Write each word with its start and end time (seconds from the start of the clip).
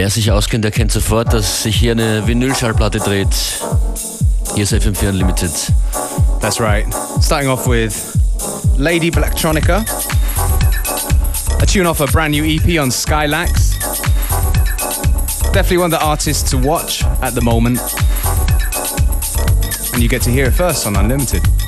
Wer 0.00 0.08
sich 0.08 0.30
auskennt, 0.30 0.64
der 0.64 0.70
kennt 0.70 0.90
sofort, 0.90 1.30
dass 1.34 1.62
sich 1.62 1.76
hier 1.76 1.92
eine 1.92 2.26
Vinylschallplatte 2.26 3.00
dreht. 3.00 3.28
Hier 4.54 4.62
ist 4.62 4.72
FM4 4.72 5.10
Unlimited. 5.10 5.50
That's 6.40 6.58
right. 6.58 6.86
Starting 7.22 7.50
off 7.50 7.66
with 7.66 8.18
Lady 8.78 9.10
Blacktronica, 9.10 9.84
a 11.60 11.66
tune 11.66 11.86
off 11.86 12.00
a 12.00 12.06
brand 12.06 12.34
new 12.34 12.42
EP 12.42 12.80
on 12.80 12.90
Skylax. 12.90 13.74
Definitely 15.52 15.76
one 15.76 15.92
of 15.92 16.00
the 16.00 16.02
artists 16.02 16.50
to 16.50 16.56
watch 16.56 17.04
at 17.20 17.34
the 17.34 17.42
moment. 17.42 17.78
And 19.92 20.02
you 20.02 20.08
get 20.08 20.22
to 20.22 20.30
hear 20.30 20.46
it 20.46 20.54
first 20.54 20.86
on 20.86 20.96
Unlimited. 20.96 21.59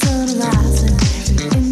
sun 0.00 0.38
rising 0.38 1.67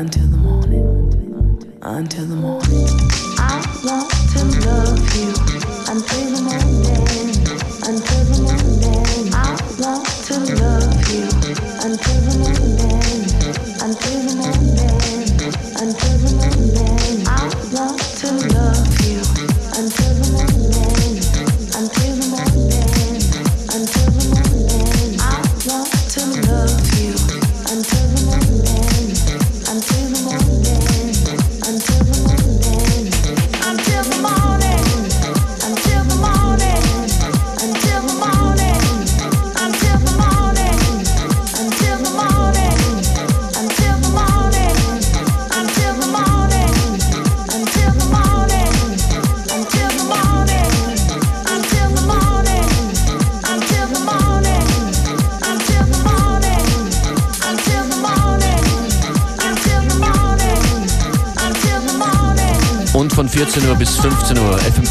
14 0.00 0.22
Uhr 0.44 0.60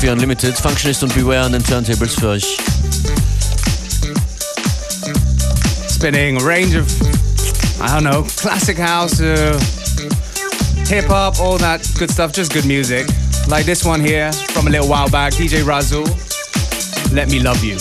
FM4 0.09 0.11
Unlimited, 0.11 0.57
Functionist 0.57 1.03
und 1.03 1.13
Beware 1.13 1.45
an 1.45 1.51
den 1.51 1.63
Turntables 1.63 2.15
für 2.15 2.29
euch. 2.29 2.57
Spinning 5.89 6.37
a 6.37 6.45
range 6.45 6.75
of, 6.75 6.87
I 7.81 7.87
don't 7.87 8.03
know, 8.03 8.23
classic 8.37 8.77
house, 8.77 9.21
uh, 9.21 9.59
hip 10.87 11.05
hop, 11.07 11.39
all 11.39 11.57
that 11.57 11.81
good 11.97 12.09
stuff, 12.09 12.31
just 12.33 12.53
good 12.53 12.65
music. 12.65 13.07
Like 13.47 13.65
this 13.65 13.85
one 13.85 14.01
here 14.01 14.31
from 14.53 14.67
a 14.67 14.69
little 14.69 14.87
while 14.87 15.09
back, 15.09 15.33
DJ 15.33 15.63
Razul, 15.63 16.07
Let 17.13 17.29
Me 17.29 17.39
Love 17.39 17.63
You. 17.63 17.77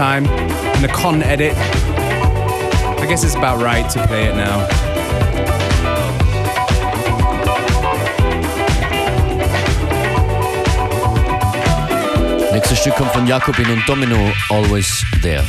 Summertime 0.00 0.24
in 0.76 0.80
the 0.80 0.88
Con 0.88 1.22
edit. 1.22 1.54
I 1.54 3.06
guess 3.06 3.22
it's 3.22 3.34
about 3.34 3.60
right 3.62 3.86
to 3.90 4.06
play 4.06 4.24
it 4.24 4.34
now. 4.34 4.66
Nächstes 12.52 12.78
Stück 12.78 12.96
kommt 12.96 13.12
von 13.12 13.26
Jakobin 13.26 13.70
und 13.70 13.86
Domino, 13.86 14.32
Always 14.48 15.04
There. 15.20 15.44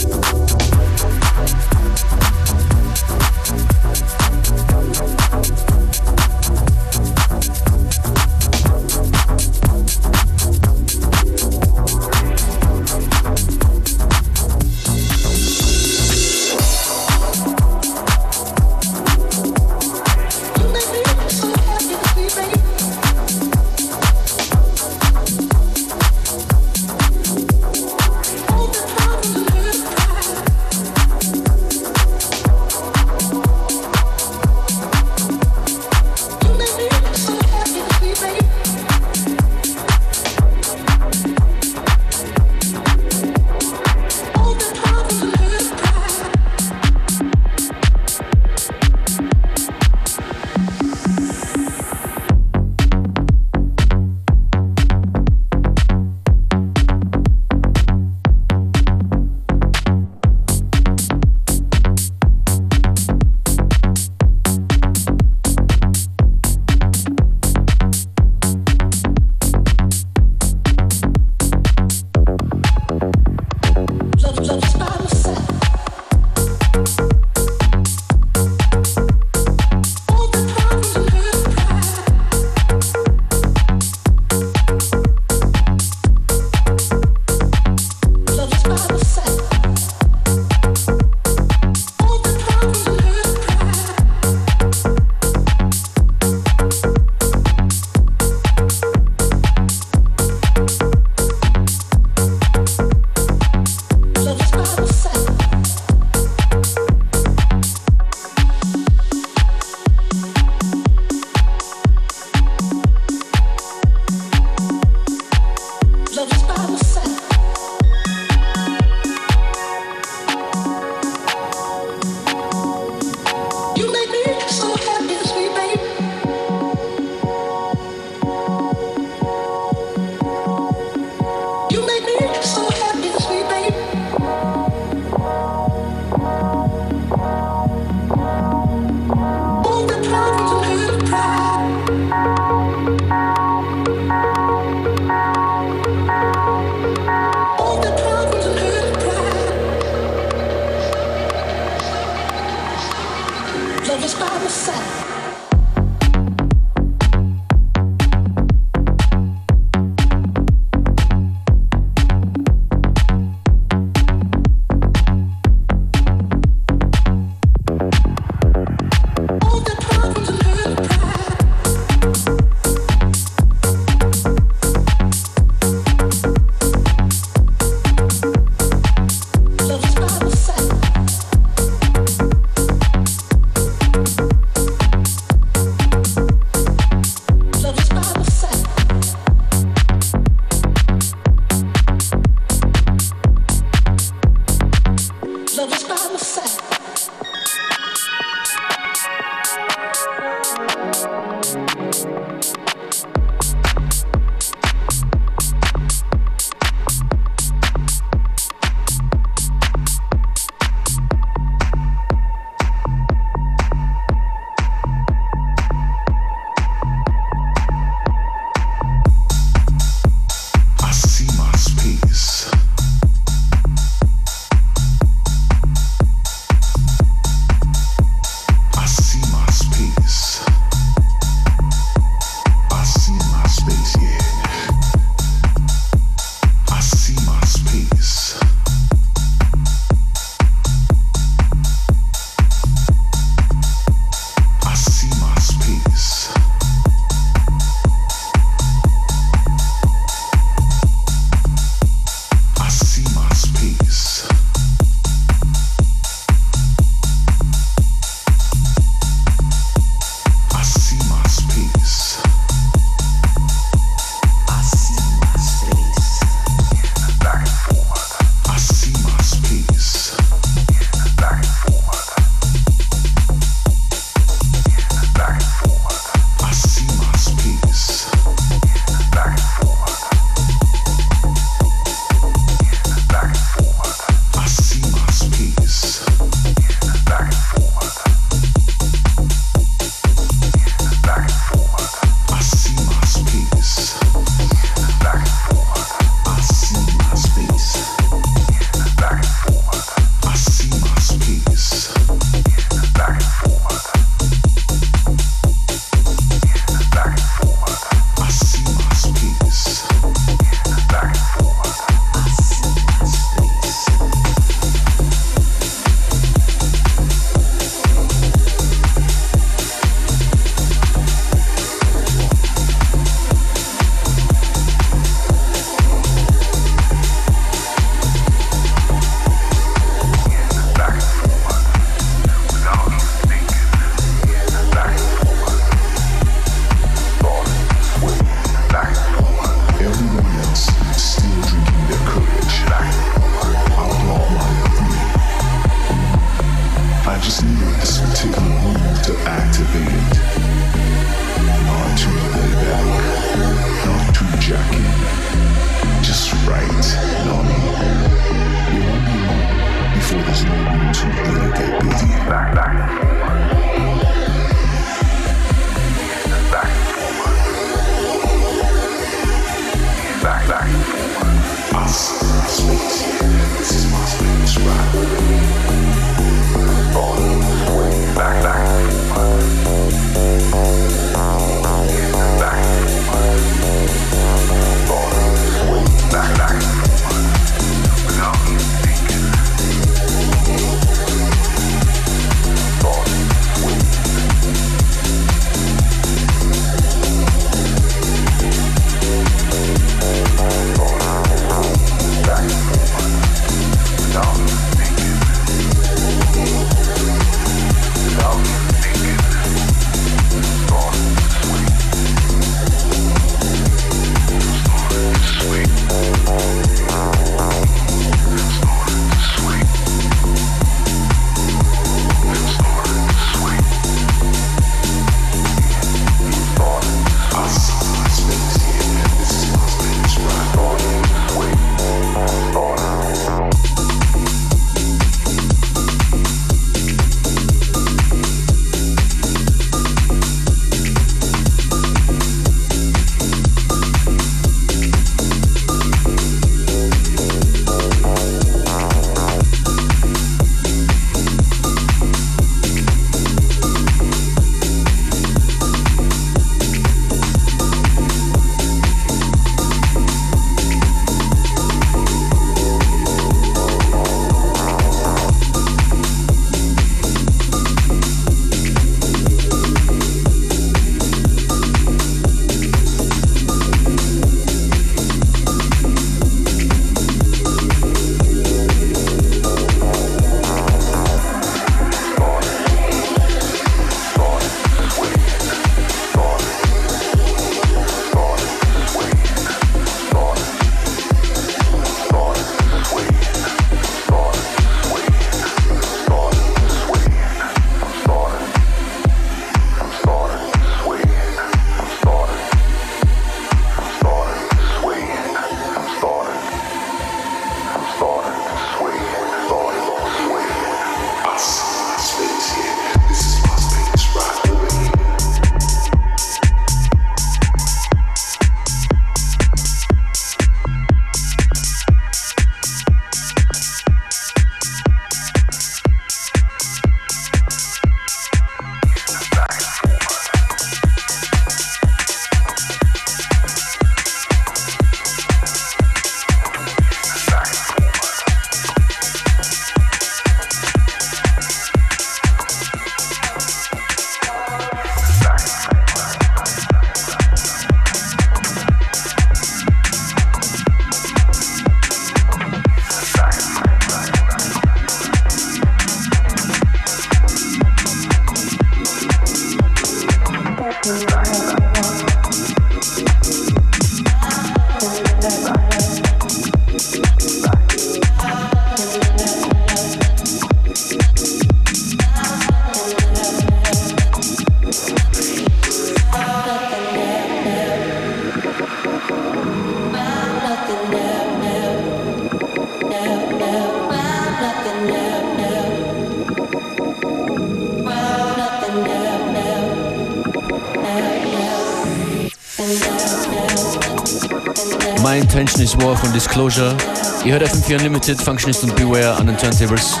Intention 595.14 595.62
is 595.62 595.76
War 595.78 595.96
von 595.96 596.12
Disclosure. 596.12 596.76
Ihr 597.24 597.34
hört 597.34 597.44
FM4 597.44 597.76
Unlimited, 597.76 598.20
Functionist 598.20 598.64
und 598.64 598.74
Beware 598.74 599.14
an 599.14 599.28
den 599.28 599.36
Turntables. 599.38 600.00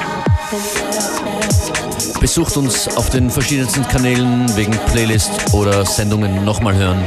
Besucht 2.20 2.56
uns 2.56 2.88
auf 2.96 3.08
den 3.10 3.30
verschiedensten 3.30 3.86
Kanälen 3.86 4.54
wegen 4.56 4.72
Playlist 4.92 5.54
oder 5.54 5.86
Sendungen 5.86 6.44
nochmal 6.44 6.74
hören. 6.74 7.04